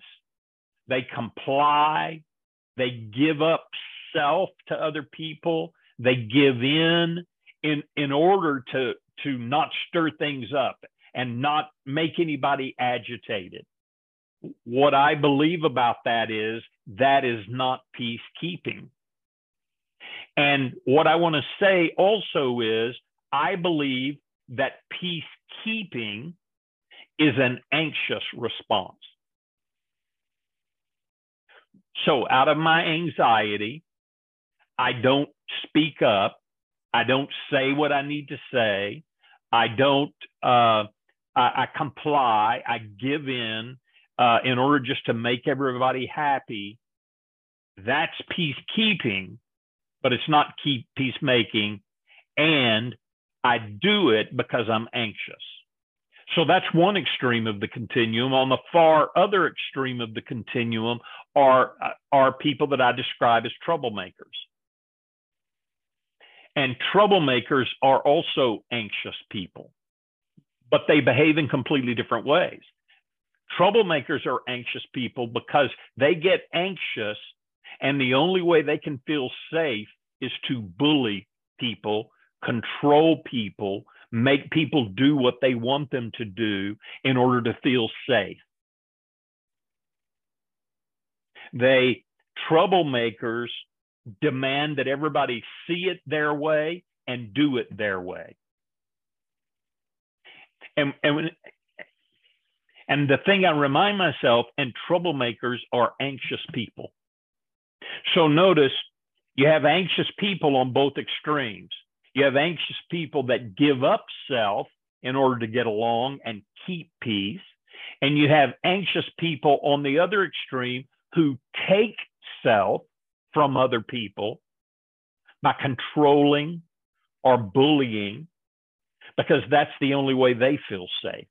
[0.87, 2.21] they comply
[2.77, 3.67] they give up
[4.15, 7.25] self to other people they give in
[7.63, 8.93] in in order to
[9.23, 10.77] to not stir things up
[11.13, 13.65] and not make anybody agitated.
[14.65, 16.61] What I believe about that is
[16.97, 18.89] that is not peacekeeping.
[20.37, 22.95] And what I want to say also is
[23.33, 24.17] I believe
[24.49, 26.33] that peacekeeping
[27.19, 28.97] is an anxious response.
[32.05, 33.83] So, out of my anxiety,
[34.77, 35.29] I don't
[35.63, 36.37] speak up.
[36.93, 39.03] I don't say what I need to say.
[39.51, 40.13] I don't
[40.43, 40.85] uh,
[41.37, 43.77] I, I comply, I give in
[44.17, 46.79] uh, in order just to make everybody happy.
[47.77, 49.37] That's peacekeeping,
[50.07, 51.81] but it's not keep peacemaking.
[52.37, 52.95] And
[53.43, 55.43] I do it because I'm anxious.
[56.35, 58.33] So that's one extreme of the continuum.
[58.33, 60.99] On the far other extreme of the continuum
[61.35, 61.73] are,
[62.11, 64.37] are people that I describe as troublemakers.
[66.55, 69.71] And troublemakers are also anxious people
[70.69, 72.61] but they behave in completely different ways.
[73.59, 77.17] Troublemakers are anxious people because they get anxious,
[77.79, 79.87] and the only way they can feel safe
[80.21, 81.27] is to bully
[81.59, 82.09] people,
[82.43, 87.89] control people, make people do what they want them to do in order to feel
[88.07, 88.37] safe.
[91.53, 92.03] They,
[92.49, 93.47] troublemakers,
[94.21, 98.35] demand that everybody see it their way and do it their way
[100.77, 101.31] and and
[102.87, 106.93] and the thing I remind myself, and troublemakers are anxious people.
[108.15, 108.71] So notice
[109.37, 111.69] you have anxious people on both extremes.
[112.13, 114.67] You have anxious people that give up self
[115.03, 117.39] in order to get along and keep peace.
[118.01, 121.37] And you have anxious people on the other extreme who
[121.69, 121.95] take
[122.43, 122.81] self
[123.33, 124.41] from other people
[125.43, 126.63] by controlling
[127.23, 128.27] or bullying
[129.17, 131.27] because that's the only way they feel safe.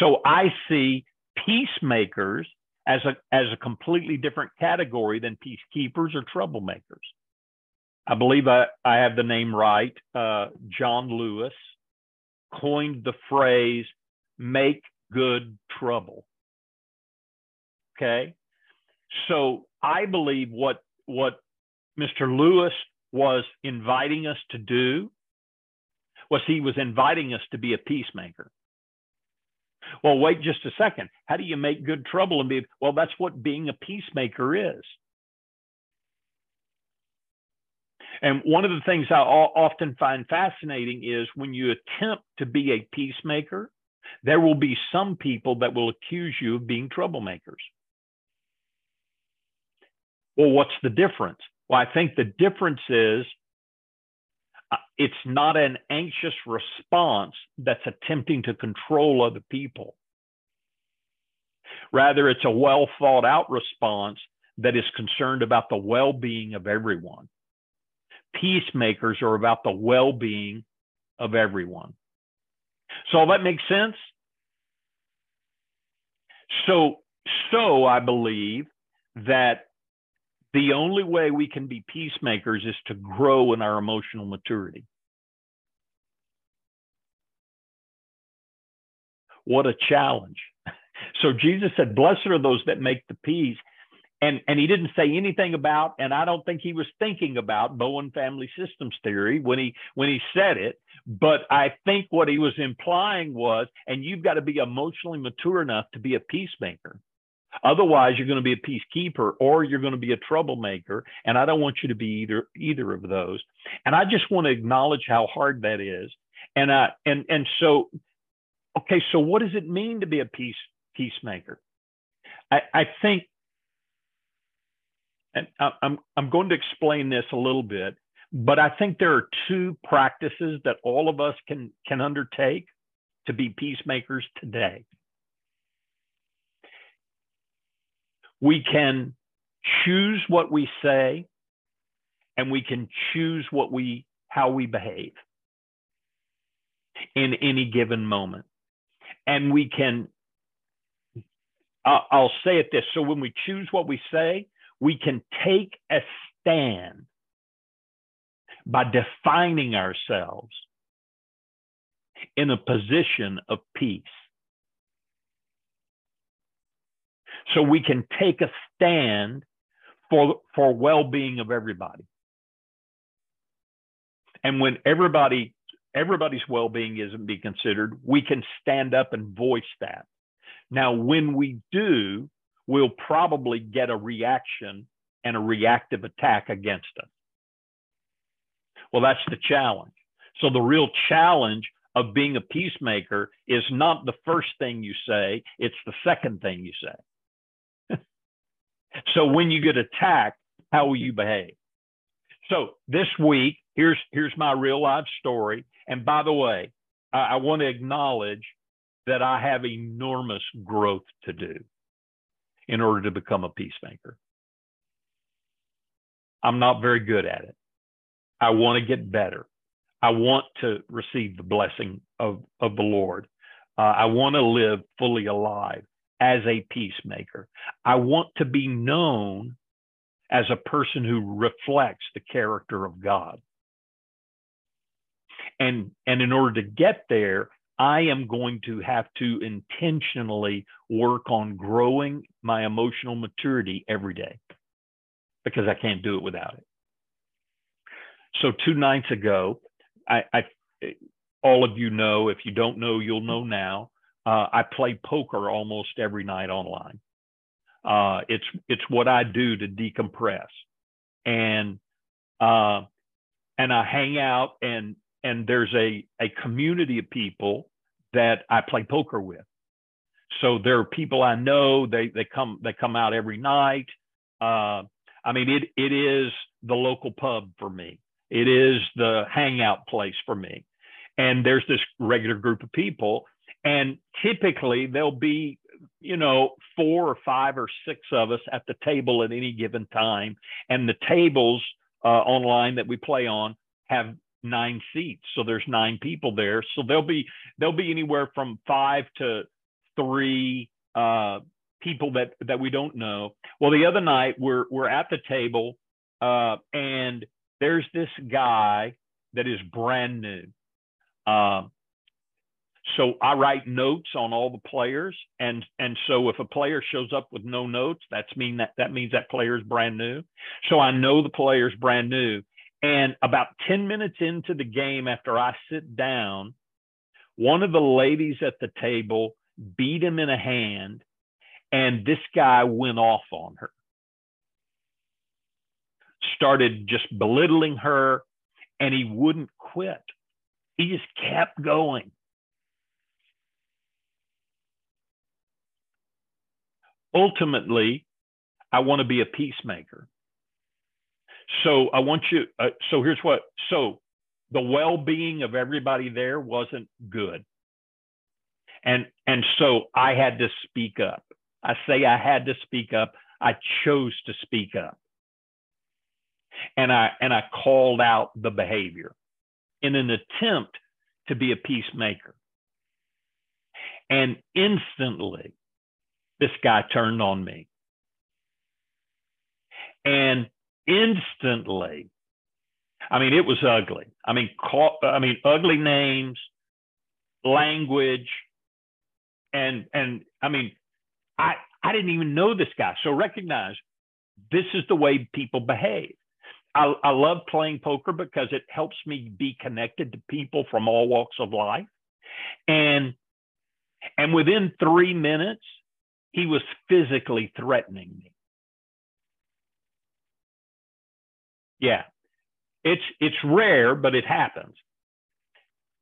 [0.00, 1.06] So I see
[1.46, 2.46] peacemakers
[2.86, 7.04] as a, as a completely different category than peacekeepers or troublemakers.
[8.06, 9.96] I believe I, I have the name right.
[10.14, 10.48] Uh,
[10.78, 11.54] John Lewis
[12.60, 13.86] coined the phrase
[14.38, 14.82] make
[15.12, 16.24] good trouble.
[17.96, 18.34] Okay.
[19.28, 21.34] So I believe what, what
[21.98, 22.22] Mr.
[22.22, 22.72] Lewis
[23.12, 25.10] was inviting us to do
[26.30, 28.50] was he was inviting us to be a peacemaker.
[30.02, 31.08] Well, wait just a second.
[31.26, 34.82] How do you make good trouble and be, well, that's what being a peacemaker is.
[38.22, 42.72] And one of the things I often find fascinating is when you attempt to be
[42.72, 43.70] a peacemaker,
[44.22, 47.60] there will be some people that will accuse you of being troublemakers.
[50.36, 51.38] Well, what's the difference?
[51.68, 53.26] Well, I think the difference is
[54.96, 59.96] it's not an anxious response that's attempting to control other people.
[61.92, 64.18] Rather, it's a well thought out response
[64.58, 67.28] that is concerned about the well being of everyone.
[68.40, 70.64] Peacemakers are about the well being
[71.18, 71.94] of everyone.
[73.10, 73.96] So all that makes sense?
[76.66, 77.00] So,
[77.50, 78.66] so I believe
[79.16, 79.66] that
[80.54, 84.84] the only way we can be peacemakers is to grow in our emotional maturity.
[89.44, 90.38] What a challenge.
[91.22, 93.58] So Jesus said, Blessed are those that make the peace.
[94.22, 97.76] And, and he didn't say anything about, and I don't think he was thinking about
[97.76, 100.80] Bowen family systems theory when he when he said it.
[101.06, 105.60] But I think what he was implying was, and you've got to be emotionally mature
[105.60, 107.00] enough to be a peacemaker.
[107.64, 111.04] Otherwise, you're going to be a peacekeeper or you're going to be a troublemaker.
[111.24, 113.42] And I don't want you to be either either of those.
[113.86, 116.12] And I just want to acknowledge how hard that is.
[116.56, 117.90] And I and and so,
[118.78, 120.56] okay, so what does it mean to be a peace
[120.96, 121.60] peacemaker?
[122.50, 123.24] I, I think,
[125.34, 125.48] and
[125.82, 127.96] I'm I'm going to explain this a little bit,
[128.34, 132.66] But I think there are two practices that all of us can, can undertake
[133.28, 134.84] to be peacemakers today.
[138.40, 139.14] We can
[139.84, 141.26] choose what we say
[142.36, 145.12] and we can choose what we how we behave
[147.14, 148.44] in any given moment.
[149.26, 150.08] And we can
[151.84, 154.48] I'll say it this so when we choose what we say
[154.80, 155.98] we can take a
[156.40, 157.04] stand
[158.66, 160.52] by defining ourselves
[162.36, 164.02] in a position of peace
[167.52, 169.44] so we can take a stand
[170.10, 172.04] for for well-being of everybody.
[174.42, 175.54] And when everybody
[175.94, 180.06] everybody's well-being isn't being considered we can stand up and voice that.
[180.70, 182.28] Now when we do
[182.66, 184.86] we'll probably get a reaction
[185.22, 187.08] and a reactive attack against us.
[188.92, 189.92] Well that's the challenge.
[190.40, 195.42] So the real challenge of being a peacemaker is not the first thing you say
[195.58, 196.94] it's the second thing you say
[199.14, 200.38] so when you get attacked
[200.72, 201.54] how will you behave
[202.50, 205.64] so this week here's here's my real life story.
[205.86, 206.70] And by the way,
[207.12, 208.44] I, I want to acknowledge
[209.06, 211.54] that I have enormous growth to do
[212.68, 214.16] in order to become a peacemaker.
[216.42, 217.54] I'm not very good at it.
[218.40, 219.46] I want to get better.
[220.02, 223.26] I want to receive the blessing of, of the Lord.
[223.76, 225.84] Uh, I want to live fully alive
[226.24, 227.48] as a peacemaker.
[227.84, 229.56] I want to be known
[230.30, 233.40] as a person who reflects the character of God
[235.60, 241.30] and and in order to get there i am going to have to intentionally work
[241.30, 244.38] on growing my emotional maturity every day
[245.44, 246.64] because i can't do it without it
[248.42, 249.60] so two nights ago
[250.08, 250.42] i, I
[251.42, 253.90] all of you know if you don't know you'll know now
[254.26, 257.00] uh, i play poker almost every night online
[257.84, 260.46] uh, it's it's what i do to decompress
[261.26, 261.78] and
[262.40, 262.82] uh,
[263.58, 267.68] and i hang out and and there's a, a community of people
[268.12, 269.40] that I play poker with.
[270.40, 271.86] So there are people I know.
[271.86, 273.86] They they come they come out every night.
[274.40, 274.82] Uh,
[275.24, 276.30] I mean, it it is
[276.62, 277.98] the local pub for me.
[278.30, 280.64] It is the hangout place for me.
[281.16, 283.24] And there's this regular group of people,
[283.64, 285.58] and typically there'll be
[286.00, 289.86] you know four or five or six of us at the table at any given
[289.92, 290.36] time,
[290.68, 291.62] and the tables
[292.04, 293.56] uh, online that we play on
[293.86, 295.22] have nine seats.
[295.34, 296.62] So there's nine people there.
[296.74, 297.26] So there'll be
[297.58, 299.42] there'll be anywhere from five to
[299.96, 301.40] three uh,
[301.82, 303.34] people that that we don't know.
[303.60, 305.76] Well the other night we're we're at the table
[306.20, 307.24] uh, and
[307.60, 308.94] there's this guy
[309.34, 310.42] that is brand new.
[311.26, 311.62] Uh,
[312.96, 317.12] so I write notes on all the players, and and so if a player shows
[317.14, 320.22] up with no notes, that's mean that that means that player is brand new.
[320.68, 322.42] So I know the player's brand new,
[322.82, 326.52] and about 10 minutes into the game, after I sit down,
[327.36, 329.34] one of the ladies at the table
[329.78, 331.02] beat him in a hand,
[331.72, 333.70] and this guy went off on her.
[336.36, 338.22] Started just belittling her,
[338.78, 340.02] and he wouldn't quit.
[340.76, 342.10] He just kept going.
[347.14, 348.04] Ultimately,
[348.72, 350.08] I want to be a peacemaker.
[351.62, 352.44] So I want you.
[352.58, 353.42] Uh, so here's what.
[353.70, 354.00] So
[354.50, 357.44] the well-being of everybody there wasn't good,
[358.84, 361.24] and and so I had to speak up.
[361.62, 363.14] I say I had to speak up.
[363.40, 364.98] I chose to speak up,
[366.76, 369.14] and I and I called out the behavior
[369.82, 370.76] in an attempt
[371.28, 372.34] to be a peacemaker.
[374.10, 375.52] And instantly,
[376.44, 377.66] this guy turned on me.
[380.04, 380.46] And
[380.86, 382.10] instantly.
[383.10, 384.06] I mean, it was ugly.
[384.26, 384.50] I mean,
[385.02, 386.38] I mean, ugly names,
[387.44, 388.28] language,
[389.52, 390.72] and and I mean,
[391.38, 392.94] I I didn't even know this guy.
[393.02, 393.76] So recognize
[394.52, 396.14] this is the way people behave.
[396.74, 401.08] I, I love playing poker because it helps me be connected to people from all
[401.08, 401.86] walks of life.
[402.68, 403.14] And
[404.18, 405.64] and within three minutes,
[406.34, 408.32] he was physically threatening me.
[411.78, 412.02] Yeah.
[412.82, 414.74] It's it's rare, but it happens.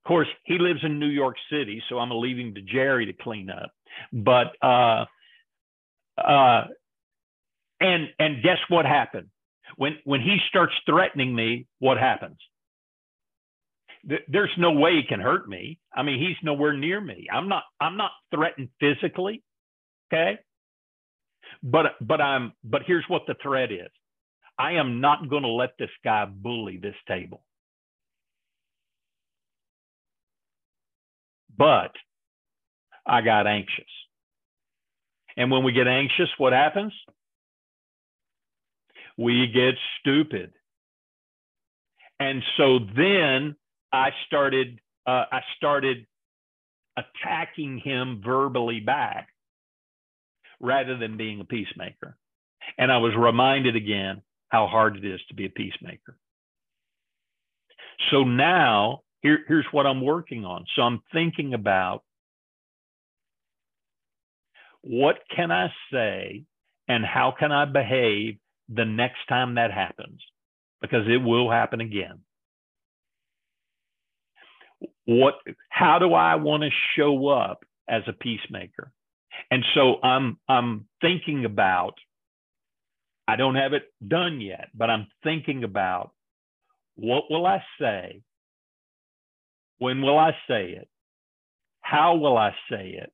[0.05, 3.51] Of course, he lives in New York City, so I'm leaving to Jerry to clean
[3.51, 3.73] up.
[4.11, 5.05] But uh,
[6.19, 6.65] uh,
[7.79, 9.29] and and guess what happened?
[9.77, 12.39] When when he starts threatening me, what happens?
[14.29, 15.79] There's no way he can hurt me.
[15.95, 17.27] I mean, he's nowhere near me.
[17.31, 19.43] I'm not I'm not threatened physically.
[20.13, 20.39] Okay?
[21.63, 23.91] But but I'm but here's what the threat is.
[24.59, 27.43] I am not going to let this guy bully this table.
[31.57, 31.93] But
[33.07, 33.85] I got anxious.
[35.37, 36.93] And when we get anxious, what happens?
[39.17, 40.53] We get stupid.
[42.21, 43.57] And so then
[43.93, 46.07] I started uh, I started
[46.97, 49.32] attacking him verbally back
[50.63, 52.17] rather than being a peacemaker.
[52.79, 56.17] And I was reminded again how hard it is to be a peacemaker.
[58.11, 60.65] So now here, here's what I'm working on.
[60.75, 62.03] So I'm thinking about
[64.83, 66.45] what can I say
[66.89, 68.39] and how can I behave
[68.69, 70.21] the next time that happens?
[70.81, 72.21] Because it will happen again.
[75.05, 75.35] What,
[75.69, 78.93] how do I want to show up as a peacemaker?
[79.51, 81.95] And so I'm, I'm thinking about,
[83.29, 86.13] I don't have it done yet, but I'm thinking about
[86.97, 88.23] what will I say?
[89.79, 90.89] When will I say it?
[91.81, 93.13] How will I say it?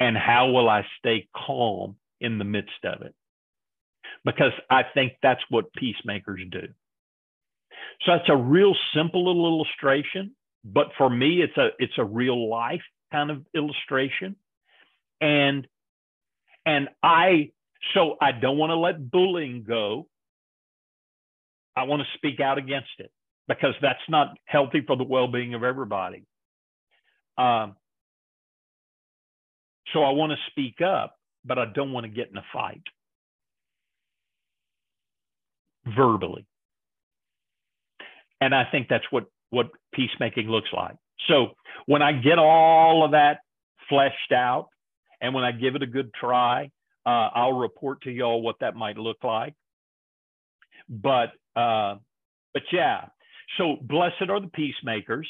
[0.00, 3.14] and how will I stay calm in the midst of it?
[4.24, 6.68] Because I think that's what peacemakers do.
[8.04, 12.48] So that's a real simple little illustration, but for me, it's a it's a real
[12.48, 14.36] life kind of illustration,
[15.24, 15.66] and
[16.66, 17.50] and I
[17.94, 20.06] so I don't want to let bullying go.
[21.76, 23.10] I want to speak out against it
[23.48, 26.24] because that's not healthy for the well-being of everybody.
[27.36, 27.74] Um,
[29.92, 32.82] so I want to speak up, but I don't want to get in a fight
[35.96, 36.46] verbally.
[38.40, 40.96] And I think that's what, what peacemaking looks like.
[41.28, 41.48] So
[41.86, 43.40] when I get all of that
[43.88, 44.68] fleshed out
[45.20, 46.70] and when I give it a good try,
[47.06, 49.54] uh, I'll report to y'all what that might look like.
[50.88, 51.96] But, uh,
[52.52, 53.06] but yeah,
[53.58, 55.28] so blessed are the peacemakers,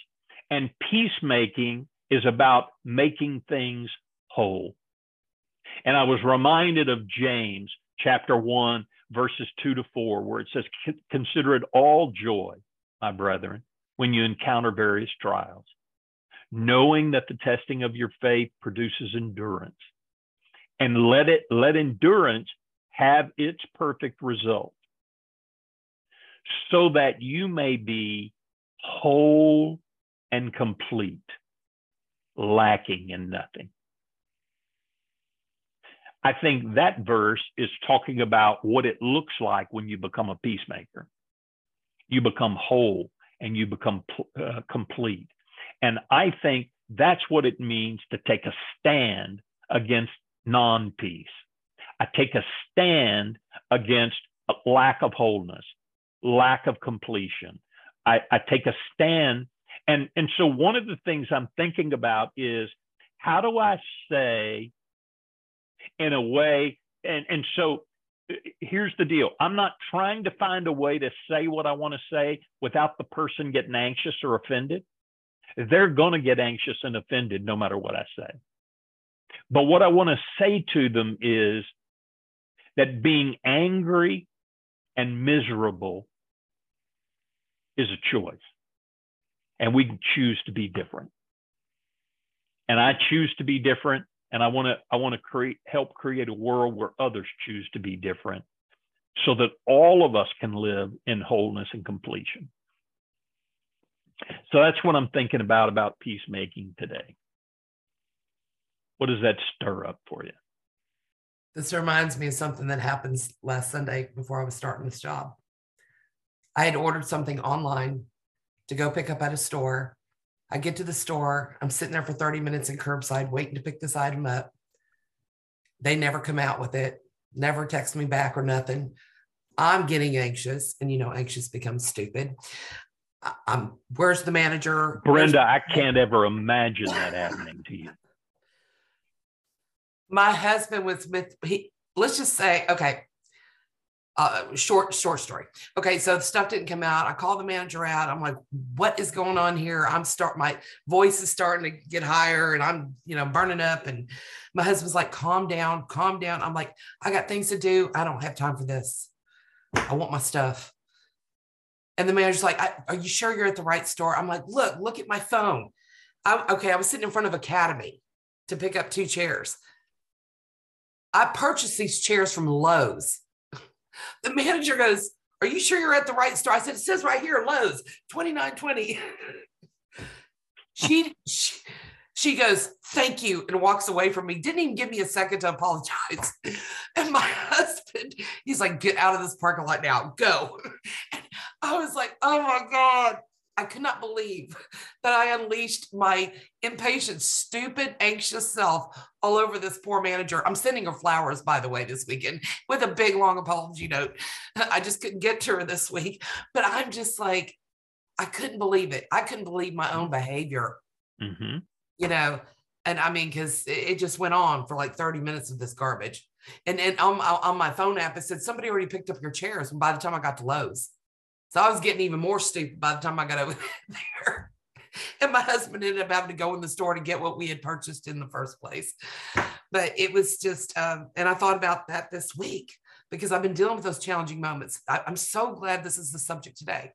[0.51, 3.91] and peacemaking is about making things
[4.29, 4.75] whole.
[5.85, 10.65] And I was reminded of James chapter 1, verses 2 to 4, where it says,
[11.11, 12.55] Consider it all joy,
[13.01, 13.63] my brethren,
[13.97, 15.65] when you encounter various trials,
[16.55, 19.75] knowing that the testing of your faith produces endurance.
[20.79, 22.49] And let it let endurance
[22.91, 24.75] have its perfect result,
[26.71, 28.33] so that you may be
[28.83, 29.81] whole
[30.33, 31.19] and complete,
[32.37, 33.71] lacking in nothing.
[36.25, 40.37] I think that verse is talking about what it looks like when you become a
[40.37, 41.07] peacemaker.
[42.09, 44.05] You become whole and you become
[44.41, 45.29] uh, complete.
[45.83, 50.13] And I think that's what it means to take a stand against
[50.45, 51.27] non peace.
[52.01, 53.39] I take a stand
[53.71, 54.17] against
[54.49, 55.65] a lack of wholeness,
[56.23, 57.61] lack of completion.
[58.07, 59.47] I, I take a stand.
[59.87, 62.69] And, and so one of the things I'm thinking about is
[63.19, 64.73] how do I say
[65.99, 66.79] in a way.
[67.05, 67.85] And, and so
[68.31, 71.73] uh, here's the deal I'm not trying to find a way to say what I
[71.73, 74.85] want to say without the person getting anxious or offended.
[75.57, 78.31] They're going to get anxious and offended no matter what I say.
[79.51, 81.65] But what I want to say to them is
[82.77, 84.27] that being angry
[84.97, 86.07] and miserable
[87.77, 88.37] is a choice.
[89.61, 91.11] And we can choose to be different.
[92.69, 95.95] And I choose to be different and I want to I want to create help
[95.95, 98.45] create a world where others choose to be different
[99.25, 102.49] so that all of us can live in wholeness and completion.
[104.53, 107.17] So that's what I'm thinking about about peacemaking today.
[108.99, 110.33] What does that stir up for you?
[111.55, 115.35] This reminds me of something that happens last Sunday before I was starting this job.
[116.57, 118.05] I had ordered something online
[118.69, 119.97] to go pick up at a store
[120.51, 121.57] I get to the store.
[121.61, 124.53] I'm sitting there for 30 minutes in curbside waiting to pick this item up.
[125.81, 127.01] They never come out with it,
[127.35, 128.93] never text me back or nothing.
[129.57, 132.35] I'm getting anxious, and you know, anxious becomes stupid.
[133.47, 135.01] I'm where's the manager?
[135.05, 137.91] Brenda, I can't ever imagine that happening to you.
[140.09, 143.05] My husband was with he let's just say, okay,
[144.17, 145.47] uh, short short story.
[145.77, 147.07] Okay, so the stuff didn't come out.
[147.07, 148.09] I call the manager out.
[148.09, 148.37] I'm like,
[148.77, 149.87] what is going on here?
[149.89, 153.87] I'm start my voice is starting to get higher, and I'm you know burning up.
[153.87, 154.11] And
[154.55, 156.43] my husband's like, calm down, calm down.
[156.43, 157.91] I'm like, I got things to do.
[157.95, 159.09] I don't have time for this.
[159.75, 160.74] I want my stuff.
[161.97, 164.17] And the manager's like, Are you sure you're at the right store?
[164.17, 165.71] I'm like, Look, look at my phone.
[166.25, 168.01] I, okay, I was sitting in front of Academy
[168.49, 169.57] to pick up two chairs.
[171.13, 173.21] I purchased these chairs from Lowe's.
[174.25, 176.55] The manager goes, Are you sure you're at the right store?
[176.55, 177.81] I said, It says right here, Lowe's,
[178.11, 178.99] 2920.
[180.75, 181.61] she, she
[182.15, 184.37] she goes, Thank you, and walks away from me.
[184.37, 186.33] Didn't even give me a second to apologize.
[186.97, 190.59] And my husband, he's like, Get out of this parking lot now, go.
[191.13, 191.23] And
[191.61, 193.19] I was like, Oh my God.
[193.57, 194.57] I could not believe
[195.05, 200.45] that I unleashed my impatient, stupid, anxious self all over this poor manager.
[200.45, 204.19] I'm sending her flowers, by the way, this weekend with a big, long apology note.
[204.57, 207.55] I just couldn't get to her this week, but I'm just like,
[208.19, 209.07] I couldn't believe it.
[209.13, 210.79] I couldn't believe my own behavior.
[211.23, 211.59] Mm-hmm
[211.99, 212.41] you know,
[212.85, 216.27] and I mean, because it just went on for like 30 minutes of this garbage.
[216.67, 219.71] And then on, on my phone app, it said somebody already picked up your chairs.
[219.71, 220.91] And by the time I got to Lowe's,
[221.49, 223.57] so I was getting even more stupid by the time I got over
[223.89, 224.51] there.
[225.21, 227.47] And my husband ended up having to go in the store to get what we
[227.47, 228.95] had purchased in the first place.
[229.73, 232.77] But it was just, um, and I thought about that this week
[233.11, 234.81] because I've been dealing with those challenging moments.
[234.89, 236.93] I, I'm so glad this is the subject today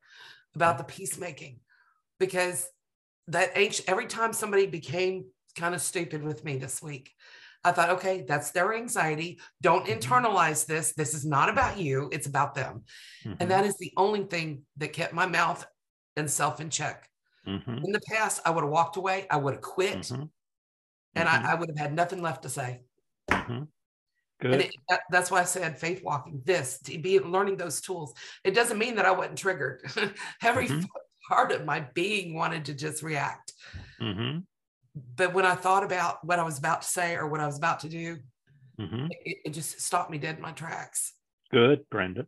[0.56, 1.60] about the peacemaking
[2.20, 2.68] because
[3.30, 3.52] that
[3.88, 5.26] every time somebody became
[5.58, 7.12] kind of stupid with me this week,
[7.64, 9.40] I thought, okay, that's their anxiety.
[9.62, 10.00] Don't mm-hmm.
[10.00, 10.94] internalize this.
[10.94, 12.84] This is not about you, it's about them.
[13.26, 13.34] Mm-hmm.
[13.40, 15.66] And that is the only thing that kept my mouth
[16.16, 17.10] and self in check.
[17.48, 17.86] Mm-hmm.
[17.86, 20.24] In the past, I would have walked away, I would have quit, mm-hmm.
[21.16, 21.48] and I, mm-hmm.
[21.48, 22.82] I, would have had nothing left to say.
[23.30, 23.64] Mm-hmm.
[24.42, 24.52] Good.
[24.52, 28.14] And it, that, that's why I said faith walking, this to be learning those tools.
[28.46, 29.84] It doesn't mean that I wasn't triggered.
[30.44, 30.70] Every
[31.30, 33.54] part of my being wanted to just react.
[34.02, 34.40] Mm-hmm.
[35.16, 37.58] But when I thought about what I was about to say or what I was
[37.58, 38.18] about to do,
[38.82, 39.06] mm-hmm.
[39.24, 41.14] it, it just stopped me dead in my tracks.
[41.52, 42.26] Good, Brenda.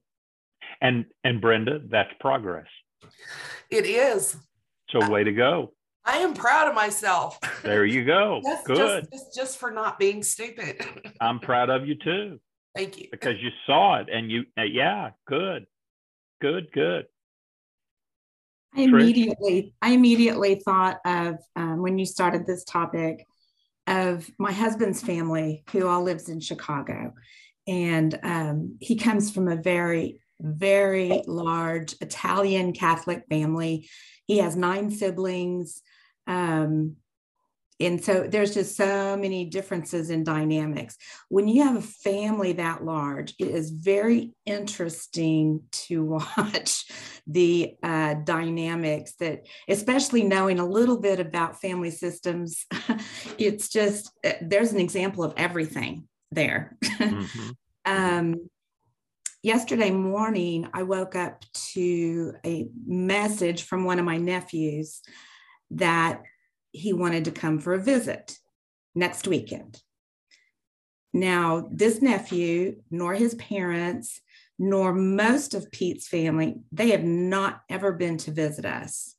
[0.79, 2.67] And and Brenda, that's progress.
[3.69, 4.37] It is.
[4.91, 5.73] So way to go.
[6.05, 7.39] I am proud of myself.
[7.63, 8.41] There you go.
[8.45, 8.77] just, Good.
[8.77, 10.83] Just, just, just, for not being stupid.
[11.21, 12.39] I'm proud of you too.
[12.75, 13.07] Thank you.
[13.11, 15.65] Because you saw it and you, uh, yeah, good,
[16.41, 17.05] good, good.
[18.75, 23.25] I immediately, I immediately thought of um, when you started this topic
[23.87, 27.13] of my husband's family, who all lives in Chicago,
[27.67, 33.89] and um, he comes from a very, very large Italian Catholic family.
[34.25, 35.81] He has nine siblings.
[36.27, 36.95] Um,
[37.81, 40.97] and so there's just so many differences in dynamics
[41.29, 46.03] when you have a family that large it is very interesting to
[46.37, 46.85] watch
[47.27, 52.65] the uh, dynamics that especially knowing a little bit about family systems
[53.37, 57.49] it's just uh, there's an example of everything there mm-hmm.
[57.85, 58.49] um,
[59.43, 65.01] yesterday morning i woke up to a message from one of my nephews
[65.71, 66.21] that
[66.71, 68.37] he wanted to come for a visit
[68.95, 69.81] next weekend.
[71.13, 74.21] Now, this nephew, nor his parents,
[74.57, 79.15] nor most of Pete's family, they have not ever been to visit us.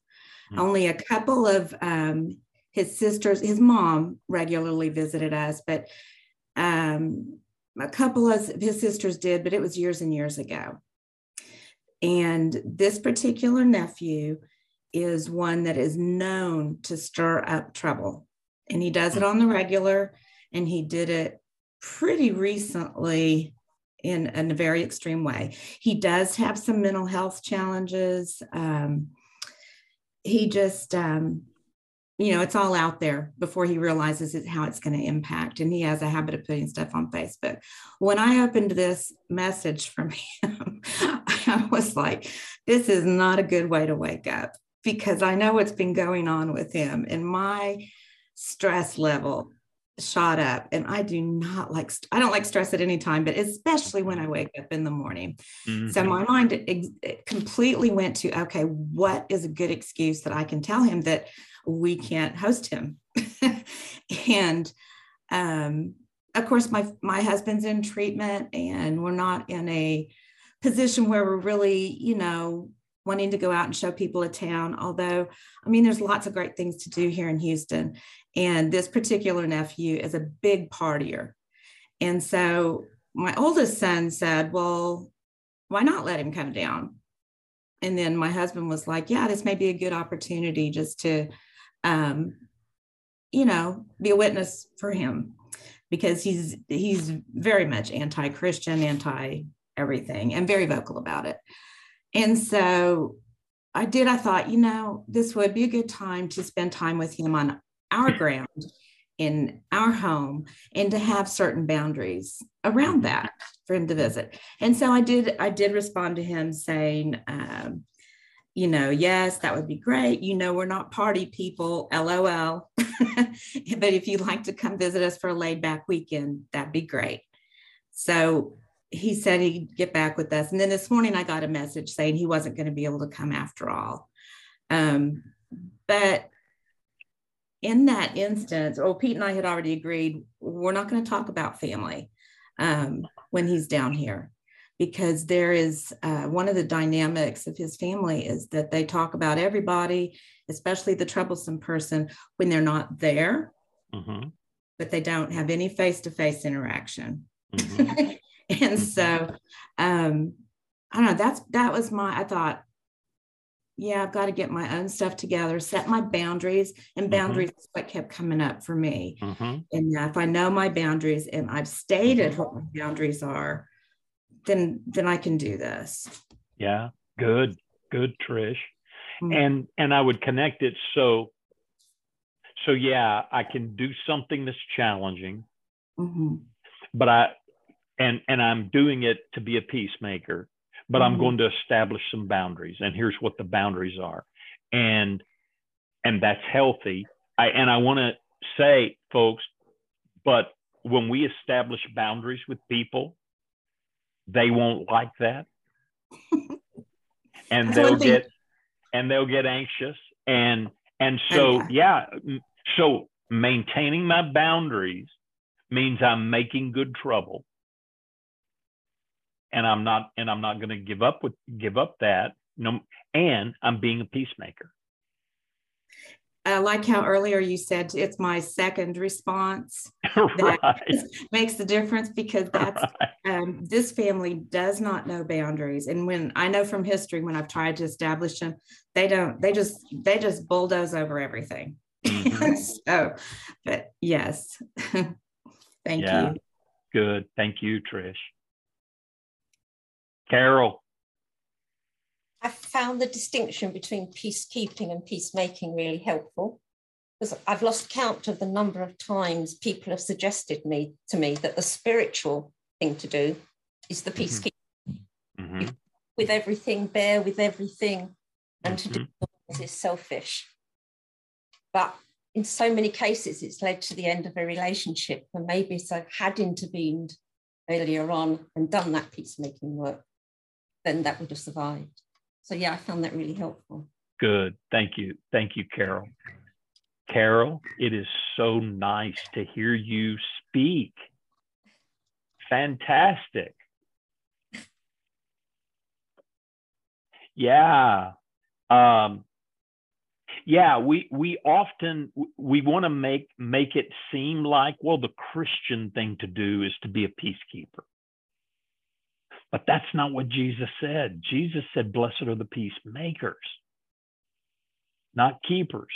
[0.51, 0.61] Mm-hmm.
[0.61, 2.39] Only a couple of um,
[2.71, 5.89] his sisters, his mom regularly visited us, but
[6.57, 7.39] um,
[7.79, 10.79] a couple of his sisters did, but it was years and years ago.
[12.01, 14.39] And this particular nephew
[14.93, 18.27] is one that is known to stir up trouble.
[18.71, 20.15] And he does it on the regular,
[20.53, 21.41] and he did it
[21.81, 23.55] pretty recently
[24.03, 25.57] in, in a very extreme way.
[25.81, 28.43] He does have some mental health challenges.
[28.53, 29.09] Um,
[30.25, 31.43] he just, um,
[32.19, 35.61] you know, it's all out there before he realizes it, how it's going to impact.
[35.61, 37.59] And he has a habit of putting stuff on Facebook.
[37.99, 40.11] When I opened this message from
[40.43, 42.31] him, I was like,
[42.67, 44.53] this is not a good way to wake up
[44.83, 47.89] because I know what's been going on with him and my
[48.35, 49.53] stress level
[49.99, 53.37] shot up and I do not like I don't like stress at any time but
[53.37, 55.39] especially when I wake up in the morning.
[55.69, 55.91] Mm-hmm.
[55.91, 60.45] So my mind ex- completely went to okay what is a good excuse that I
[60.45, 61.29] can tell him that
[61.67, 62.97] we can't host him.
[64.29, 64.73] and
[65.31, 65.95] um
[66.35, 70.09] of course my my husband's in treatment and we're not in a
[70.63, 72.71] position where we're really, you know,
[73.05, 74.79] wanting to go out and show people a town.
[74.79, 75.29] Although,
[75.65, 77.97] I mean, there's lots of great things to do here in Houston.
[78.37, 81.33] And this particular nephew is a big partier.
[82.01, 82.85] And so
[83.15, 85.11] my oldest son said, Well,
[85.69, 86.97] why not let him come down?
[87.81, 91.29] And then my husband was like, Yeah, this may be a good opportunity just to,
[91.85, 92.37] um,
[93.31, 95.35] you know, be a witness for him
[95.91, 99.43] because he's he's very much anti-Christian, anti
[99.77, 101.39] everything and very vocal about it.
[102.15, 103.17] And so
[103.75, 106.99] I did, I thought, you know, this would be a good time to spend time
[106.99, 108.49] with him on our ground
[109.19, 113.03] in our home and to have certain boundaries around mm-hmm.
[113.03, 113.33] that
[113.67, 114.39] for him to visit.
[114.61, 117.85] And so I did, I did respond to him saying, um,
[118.55, 120.21] you know, yes, that would be great.
[120.21, 122.71] You know, we're not party people, lol.
[122.77, 126.83] but if you'd like to come visit us for a laid back weekend, that'd be
[126.83, 127.21] great.
[127.93, 128.59] So
[128.93, 130.53] he said he'd get back with us.
[130.53, 133.01] And then this morning I got a message saying he wasn't going to be able
[133.01, 134.09] to come after all.
[134.71, 135.25] Um,
[135.87, 136.29] but
[137.63, 141.29] in that instance, well, Pete and I had already agreed we're not going to talk
[141.29, 142.11] about family
[142.59, 144.31] um, when he's down here
[144.79, 149.15] because there is uh, one of the dynamics of his family is that they talk
[149.15, 150.19] about everybody,
[150.51, 153.53] especially the troublesome person, when they're not there,
[153.95, 154.29] mm-hmm.
[154.79, 157.27] but they don't have any face to face interaction.
[157.55, 158.11] Mm-hmm.
[158.63, 159.35] and so
[159.79, 160.35] um,
[160.93, 162.63] I don't know, that's that was my I thought,
[163.77, 167.11] yeah, I've got to get my own stuff together, set my boundaries, and mm-hmm.
[167.11, 167.59] boundaries mm-hmm.
[167.59, 169.17] is what kept coming up for me.
[169.21, 169.59] Mm-hmm.
[169.73, 172.43] And if I know my boundaries and I've stated mm-hmm.
[172.43, 173.67] what my boundaries are,
[174.47, 176.09] then then I can do this.
[176.59, 176.89] Yeah,
[177.19, 177.57] good,
[177.91, 178.57] good, Trish.
[179.23, 179.33] Mm-hmm.
[179.33, 181.33] And and I would connect it so
[182.67, 185.45] so yeah, I can do something that's challenging,
[185.99, 186.37] mm-hmm.
[186.95, 187.31] but I
[188.03, 190.49] and and I'm doing it to be a peacemaker,
[190.89, 191.15] but mm-hmm.
[191.15, 192.77] I'm going to establish some boundaries.
[192.81, 194.25] And here's what the boundaries are,
[194.73, 195.23] and
[196.05, 197.07] and that's healthy.
[197.39, 198.13] I and I want to
[198.59, 199.43] say, folks,
[200.25, 203.17] but when we establish boundaries with people,
[204.27, 205.47] they won't like that
[207.51, 208.29] and they'll get
[208.93, 210.69] and they'll get anxious and
[211.01, 212.07] and so yeah
[212.77, 215.09] so maintaining my boundaries
[215.71, 217.45] means i'm making good trouble
[219.53, 222.81] and i'm not and i'm not going to give up with give up that no
[223.15, 224.73] and i'm being a peacemaker
[226.45, 231.05] I like how earlier you said it's my second response that right.
[231.33, 233.37] makes the difference because that's right.
[233.37, 237.49] um, this family does not know boundaries and when i know from history when i've
[237.49, 238.57] tried to establish them
[238.95, 242.55] they don't they just they just bulldoze over everything mm-hmm.
[242.55, 243.15] so
[243.65, 244.61] but yes
[245.85, 246.31] thank yeah.
[246.31, 246.37] you
[246.93, 248.17] good thank you trish
[250.33, 250.83] carol
[252.43, 256.61] I found the distinction between peacekeeping and peacemaking really helpful
[257.23, 261.37] because I've lost count of the number of times people have suggested me to me
[261.37, 263.37] that the spiritual thing to do
[263.89, 264.23] is the mm-hmm.
[264.23, 264.99] peacekeeping.
[265.39, 265.69] Mm-hmm.
[266.19, 268.17] With everything, bear with everything,
[268.65, 268.93] and mm-hmm.
[268.93, 269.63] to do mm-hmm.
[269.63, 270.49] is selfish.
[271.73, 271.95] But
[272.35, 275.29] in so many cases, it's led to the end of a relationship.
[275.33, 277.15] And maybe if I had intervened
[277.71, 280.05] earlier on and done that peacemaking work,
[280.85, 282.03] then that would have survived.
[282.43, 283.87] So yeah, I found that really helpful.
[284.19, 284.57] Good.
[284.71, 285.15] Thank you.
[285.31, 286.09] Thank you, Carol.
[287.11, 290.17] Carol, it is so nice to hear you
[290.49, 290.95] speak.
[292.49, 293.55] Fantastic.
[297.35, 298.13] Yeah.
[298.71, 299.25] Um,
[300.45, 305.91] yeah, we we often we want to make make it seem like well the Christian
[305.91, 307.85] thing to do is to be a peacekeeper.
[309.53, 311.21] But that's not what Jesus said.
[311.31, 313.37] Jesus said, Blessed are the peacemakers,
[315.15, 315.93] not keepers.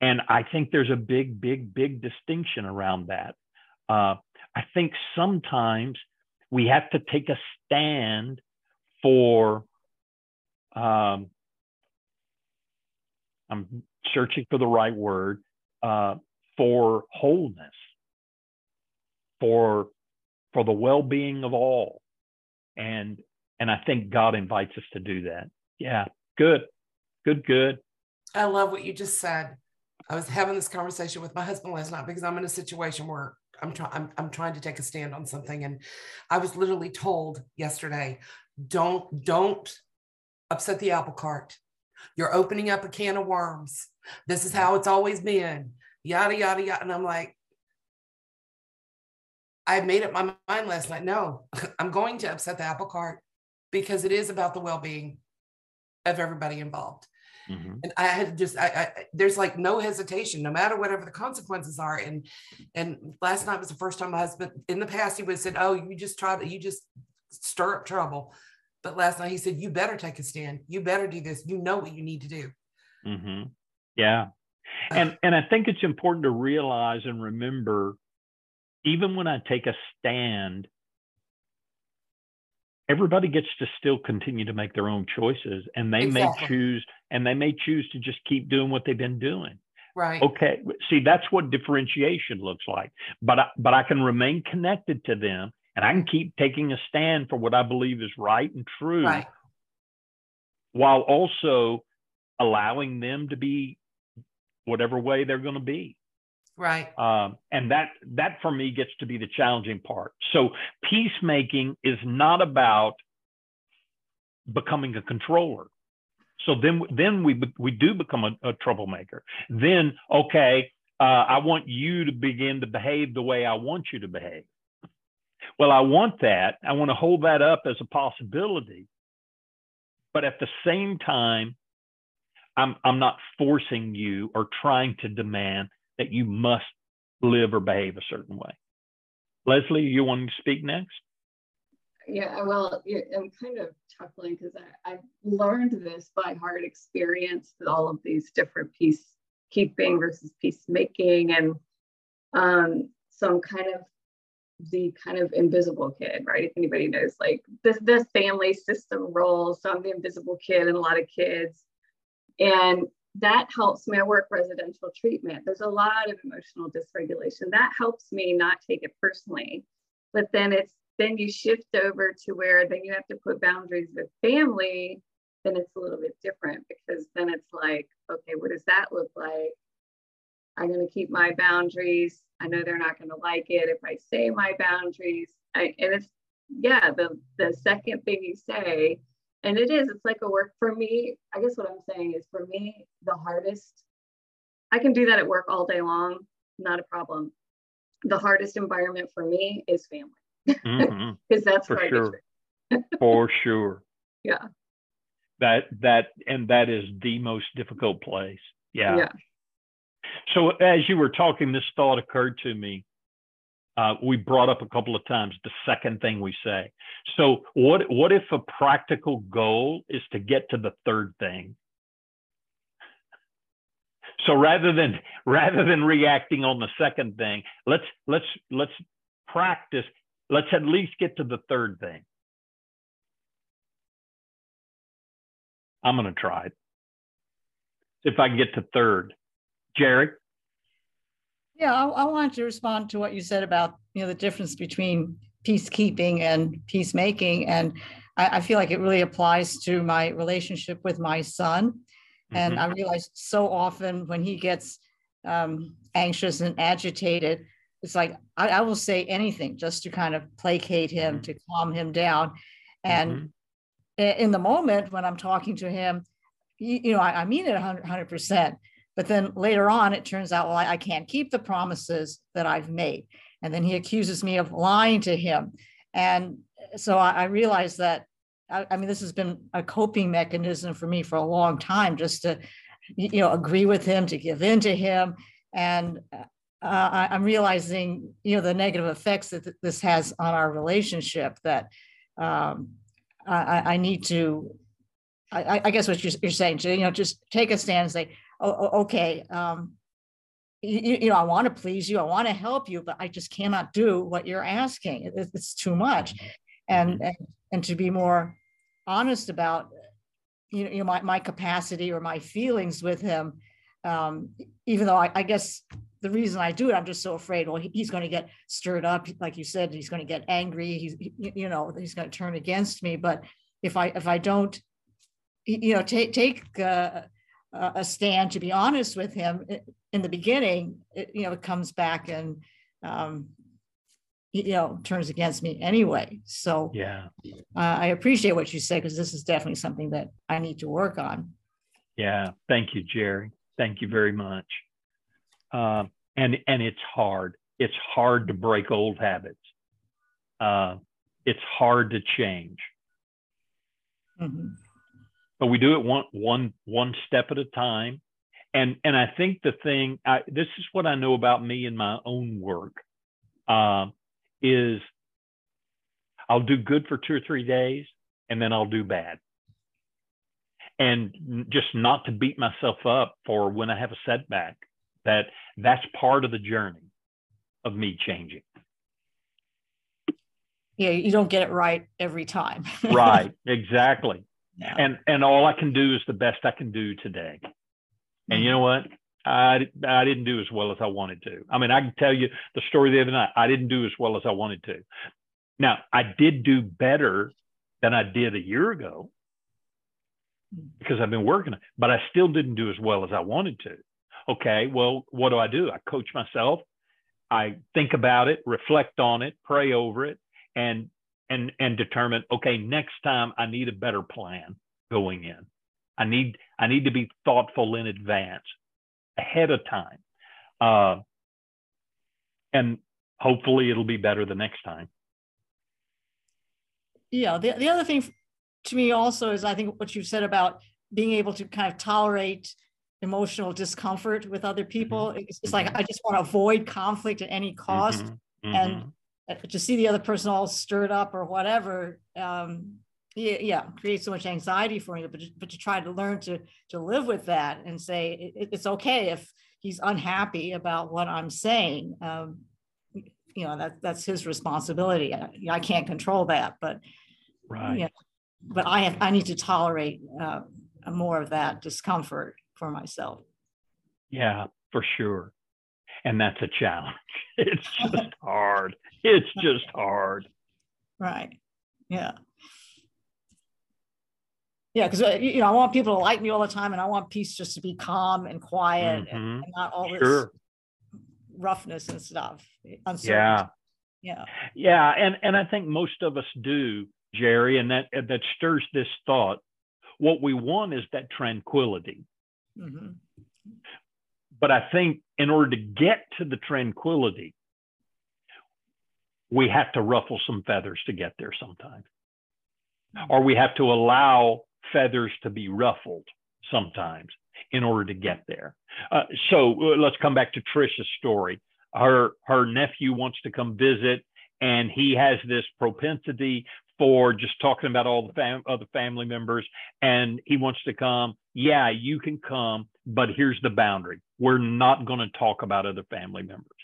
[0.00, 3.34] And I think there's a big, big, big distinction around that.
[3.88, 4.14] Uh,
[4.54, 5.98] I think sometimes
[6.50, 8.40] we have to take a stand
[9.02, 9.64] for,
[10.76, 11.30] um,
[13.50, 13.82] I'm
[14.14, 15.42] searching for the right word,
[15.82, 16.16] uh,
[16.56, 17.74] for wholeness,
[19.40, 19.88] for,
[20.52, 22.02] for the well being of all
[22.76, 23.18] and
[23.58, 25.48] and I think God invites us to do that.
[25.78, 26.04] Yeah,
[26.36, 26.62] good,
[27.24, 27.78] good, good.
[28.34, 29.56] I love what you just said.
[30.10, 33.06] I was having this conversation with my husband last night because I'm in a situation
[33.06, 35.80] where I'm trying I'm, I'm trying to take a stand on something and
[36.30, 38.18] I was literally told yesterday
[38.68, 39.70] don't don't
[40.50, 41.56] upset the apple cart
[42.16, 43.88] you're opening up a can of worms
[44.26, 45.70] this is how it's always been
[46.04, 47.35] yada yada yada and I'm like
[49.66, 51.04] I made up my mind last night.
[51.04, 51.46] No,
[51.78, 53.20] I'm going to upset the apple cart
[53.72, 55.18] because it is about the well-being
[56.04, 57.06] of everybody involved.
[57.50, 57.74] Mm-hmm.
[57.82, 61.78] And I had just, I, I, there's like no hesitation, no matter whatever the consequences
[61.78, 61.98] are.
[61.98, 62.26] And,
[62.74, 65.40] and last night was the first time my husband, in the past, he would have
[65.40, 66.82] said, "Oh, you just try to, you just
[67.30, 68.32] stir up trouble."
[68.82, 70.60] But last night he said, "You better take a stand.
[70.68, 71.44] You better do this.
[71.46, 72.50] You know what you need to do."
[73.06, 73.42] Mm-hmm.
[73.96, 74.22] Yeah,
[74.90, 77.96] uh, and and I think it's important to realize and remember
[78.86, 80.68] even when I take a stand,
[82.88, 86.42] everybody gets to still continue to make their own choices and they exactly.
[86.42, 89.58] may choose and they may choose to just keep doing what they've been doing
[89.96, 95.04] right okay see that's what differentiation looks like but I, but i can remain connected
[95.06, 98.54] to them and i can keep taking a stand for what i believe is right
[98.54, 99.26] and true right.
[100.72, 101.82] while also
[102.38, 103.78] allowing them to be
[104.64, 105.96] whatever way they're going to be
[106.56, 106.88] right.
[106.98, 110.12] Um, and that that for me gets to be the challenging part.
[110.32, 110.50] So
[110.88, 112.94] peacemaking is not about
[114.52, 115.66] becoming a controller.
[116.44, 119.22] So then then we we do become a, a troublemaker.
[119.48, 124.00] Then okay uh, i want you to begin to behave the way i want you
[124.00, 124.44] to behave.
[125.58, 126.56] Well i want that.
[126.66, 128.86] I want to hold that up as a possibility.
[130.14, 131.56] But at the same time
[132.56, 136.64] i'm i'm not forcing you or trying to demand that you must
[137.22, 138.50] live or behave a certain way.
[139.46, 140.94] Leslie, you want to speak next?
[142.08, 142.82] Yeah, well,
[143.16, 144.52] I'm kind of chuckling because
[144.84, 151.32] I've learned this by hard experience, all of these different peacekeeping versus peacemaking.
[151.32, 151.54] And
[152.32, 153.82] um, so I'm kind of
[154.70, 156.44] the kind of invisible kid, right?
[156.44, 159.54] If anybody knows, like this, this family system role.
[159.54, 161.64] So I'm the invisible kid and a lot of kids.
[162.38, 162.84] And
[163.20, 163.98] that helps me.
[163.98, 165.44] I work residential treatment.
[165.44, 167.50] There's a lot of emotional dysregulation.
[167.50, 169.64] That helps me not take it personally.
[170.12, 173.88] But then it's then you shift over to where then you have to put boundaries
[173.94, 175.00] with family.
[175.44, 179.10] Then it's a little bit different because then it's like, okay, what does that look
[179.14, 179.52] like?
[180.56, 182.22] I'm going to keep my boundaries.
[182.40, 185.30] I know they're not going to like it if I say my boundaries.
[185.54, 186.08] I, and it's
[186.48, 188.98] yeah, the the second thing you say
[189.46, 192.26] and it is it's like a work for me i guess what i'm saying is
[192.30, 193.84] for me the hardest
[194.72, 196.18] i can do that at work all day long
[196.58, 197.32] not a problem.
[198.04, 200.10] The hardest environment for me is family.
[200.46, 201.38] Because mm-hmm.
[201.44, 202.20] that's for sure.
[202.98, 203.82] for sure.
[204.24, 204.48] Yeah.
[205.38, 208.40] That that and that is the most difficult place.
[208.72, 208.96] Yeah.
[208.96, 209.08] Yeah.
[210.34, 212.84] So as you were talking this thought occurred to me
[213.76, 216.72] uh, we brought up a couple of times the second thing we say.
[217.16, 221.56] So what what if a practical goal is to get to the third thing?
[224.26, 228.72] So rather than rather than reacting on the second thing, let's let's let's
[229.28, 229.84] practice.
[230.30, 232.02] Let's at least get to the third thing.
[235.84, 236.52] I'm going to try it.
[238.02, 239.14] If I can get to third,
[239.76, 240.08] Jerry.
[241.58, 244.54] Yeah, I, I wanted to respond to what you said about you know the difference
[244.54, 245.16] between
[245.46, 247.78] peacekeeping and peacemaking, and
[248.16, 251.70] I, I feel like it really applies to my relationship with my son.
[251.72, 252.36] Mm-hmm.
[252.36, 254.78] And I realize so often when he gets
[255.24, 257.46] um, anxious and agitated,
[257.82, 261.22] it's like I, I, will say anything just to kind of placate him, mm-hmm.
[261.22, 262.32] to calm him down.
[262.84, 263.30] And
[263.98, 264.20] mm-hmm.
[264.22, 266.04] in the moment when I'm talking to him,
[266.58, 268.56] you, you know, I, I mean it 100 percent
[268.96, 272.46] but then later on, it turns out, well, I, I can't keep the promises that
[272.46, 273.06] I've made.
[273.42, 275.52] And then he accuses me of lying to him.
[275.92, 276.38] And
[276.76, 278.06] so I, I realized that,
[278.50, 281.96] I, I mean, this has been a coping mechanism for me for a long time,
[281.96, 282.38] just to,
[282.96, 285.14] you know, agree with him, to give in to him.
[285.54, 286.24] And uh,
[286.62, 291.68] I, am realizing, you know, the negative effects that this has on our relationship that
[292.16, 292.70] um,
[293.26, 294.54] I, I, need to,
[295.30, 297.92] I, I, guess what you're, you're saying, to, you know, just take a stand and
[297.92, 299.72] say, oh, okay, um,
[300.62, 303.08] you, you, know, I want to please you, I want to help you, but I
[303.08, 305.04] just cannot do what you're asking.
[305.04, 306.14] It, it's too much,
[306.68, 307.02] and, mm-hmm.
[307.02, 307.16] and
[307.52, 308.36] and to be more
[308.86, 309.68] honest about
[310.50, 313.34] you know, you know my, my capacity or my feelings with him
[313.86, 314.30] um,
[314.66, 315.62] even though I, I, guess
[316.02, 317.48] the reason I do it, I'm just so afraid.
[317.48, 319.72] Well, he, he's going to get stirred up, like you said.
[319.72, 320.76] He's going to get angry.
[320.76, 322.96] He's, you know, he's going to turn against me.
[322.96, 323.22] But
[323.62, 324.60] if I if I don't,
[325.44, 327.02] you know, take take uh,
[327.76, 329.44] a stand to be honest with him
[329.92, 332.42] in the beginning it, you know it comes back and
[332.82, 333.28] um,
[334.32, 336.20] you know turns against me anyway.
[336.24, 337.08] So yeah.
[337.24, 340.68] uh, i appreciate what you say because this is definitely something that i need to
[340.68, 341.32] work on.
[341.96, 342.30] Yeah.
[342.48, 343.30] Thank you jerry.
[343.56, 344.46] Thank you very much.
[345.52, 345.84] Uh,
[346.16, 347.36] and and it's hard.
[347.58, 349.40] It's hard to break old habits.
[350.38, 350.76] Uh,
[351.24, 352.58] it's hard to change.
[354.20, 354.65] Mm-hmm
[355.38, 358.00] but we do it one one one step at a time
[358.54, 361.76] and and i think the thing I, this is what i know about me in
[361.76, 362.74] my own work
[363.48, 363.86] uh,
[364.42, 364.80] is
[366.28, 367.84] i'll do good for two or three days
[368.28, 369.18] and then i'll do bad
[370.78, 374.56] and just not to beat myself up for when i have a setback
[375.04, 375.26] that
[375.58, 376.80] that's part of the journey
[377.64, 378.42] of me changing
[380.76, 382.64] yeah, you don't get it right every time.
[382.84, 384.24] right, exactly.
[384.60, 387.40] And and all I can do is the best I can do today.
[388.30, 388.86] And you know what?
[389.24, 391.44] I I didn't do as well as I wanted to.
[391.50, 393.30] I mean, I can tell you the story the other night.
[393.36, 394.84] I didn't do as well as I wanted to.
[395.58, 397.32] Now, I did do better
[397.82, 399.10] than I did a year ago
[400.78, 403.76] because I've been working, but I still didn't do as well as I wanted to.
[404.28, 405.70] Okay, well, what do I do?
[405.70, 406.60] I coach myself.
[407.30, 410.18] I think about it, reflect on it, pray over it,
[410.54, 410.90] and
[411.28, 414.56] and and determine okay next time i need a better plan
[414.90, 415.46] going in
[415.98, 418.44] i need i need to be thoughtful in advance
[419.18, 419.98] ahead of time
[420.60, 420.96] uh,
[422.52, 422.78] and
[423.20, 424.88] hopefully it'll be better the next time
[427.10, 428.04] yeah the, the other thing
[428.64, 430.60] to me also is i think what you said about
[430.92, 432.54] being able to kind of tolerate
[433.02, 435.18] emotional discomfort with other people mm-hmm.
[435.28, 438.54] it's, it's like i just want to avoid conflict at any cost mm-hmm.
[438.54, 438.88] and mm-hmm.
[438.88, 438.90] Uh,
[439.48, 442.74] to see the other person all stirred up or whatever um,
[443.14, 446.38] yeah, yeah creates so much anxiety for you but, but to try to learn to
[446.68, 451.30] to live with that and say it, it's okay if he's unhappy about what i'm
[451.30, 451.96] saying.
[452.00, 452.38] Um,
[452.94, 455.14] you know that that's his responsibility.
[455.14, 456.80] I, I can't control that but
[457.50, 457.78] right.
[457.78, 457.88] yeah
[458.42, 460.40] but i have i need to tolerate uh,
[460.90, 463.20] more of that discomfort for myself.
[464.10, 464.46] Yeah
[464.76, 465.32] for sure.
[466.04, 466.94] And that's a challenge.
[467.38, 468.74] It's just hard
[469.06, 470.28] it's just hard.
[470.98, 471.38] Right.
[471.88, 472.12] Yeah.
[474.76, 476.82] Yeah, because uh, you know I want people to like me all the time, and
[476.82, 479.16] I want peace just to be calm and quiet, mm-hmm.
[479.16, 480.32] and, and, not all this sure.
[481.34, 482.44] roughness and stuff.
[482.62, 483.46] Yeah,
[484.02, 486.84] yeah, yeah, and and I think most of us do,
[487.14, 489.38] Jerry, and that that stirs this thought.
[489.96, 492.04] What we want is that tranquility.
[492.60, 492.88] Mm-hmm.
[494.38, 497.34] But I think in order to get to the tranquility,
[499.30, 501.84] we have to ruffle some feathers to get there sometimes.
[503.10, 506.04] Or we have to allow feathers to be ruffled
[506.50, 507.08] sometimes
[507.52, 508.54] in order to get there.
[508.90, 511.40] Uh, so uh, let's come back to Trisha's story.
[511.74, 514.04] Her her nephew wants to come visit,
[514.40, 516.46] and he has this propensity
[516.78, 519.46] for just talking about all the fam- other family members,
[519.82, 521.14] and he wants to come.
[521.34, 525.84] Yeah, you can come, but here's the boundary: we're not going to talk about other
[525.90, 526.55] family members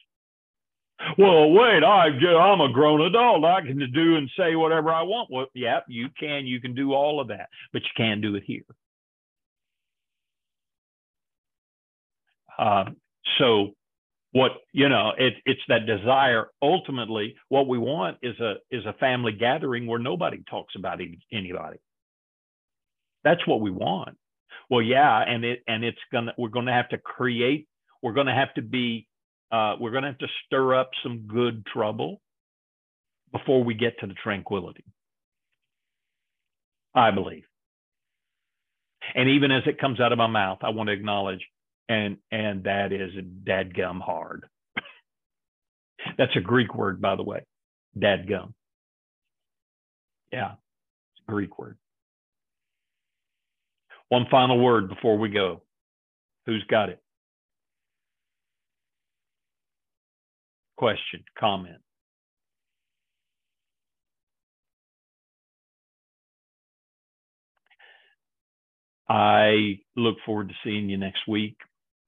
[1.19, 3.45] well, wait, I, I'm a grown adult.
[3.45, 5.31] I can do and say whatever I want.
[5.31, 6.47] Well, yep, you can.
[6.47, 8.63] You can do all of that, but you can't do it here.
[12.59, 12.85] Uh,
[13.39, 13.71] so,
[14.33, 16.49] what you know, it, it's that desire.
[16.61, 21.01] Ultimately, what we want is a is a family gathering where nobody talks about
[21.33, 21.79] anybody.
[23.25, 24.17] That's what we want.
[24.71, 27.69] Well, yeah, and it and it's gonna we're gonna have to create.
[28.03, 29.07] We're gonna have to be
[29.53, 32.21] uh, we're going to have to stir up some good trouble
[33.33, 34.85] before we get to the tranquility.
[36.95, 37.45] I believe.
[39.15, 41.41] And even as it comes out of my mouth, I want to acknowledge,
[41.89, 43.13] and and that is
[43.45, 44.47] dadgum hard.
[46.19, 47.43] That's a Greek word, by the way,
[47.99, 48.55] dadgum.
[50.33, 51.79] Yeah, it's a Greek word.
[54.09, 55.63] One final word before we go.
[56.47, 57.01] Who's got it?
[60.83, 61.81] Question, comment?
[69.09, 71.55] I look forward to seeing you next week.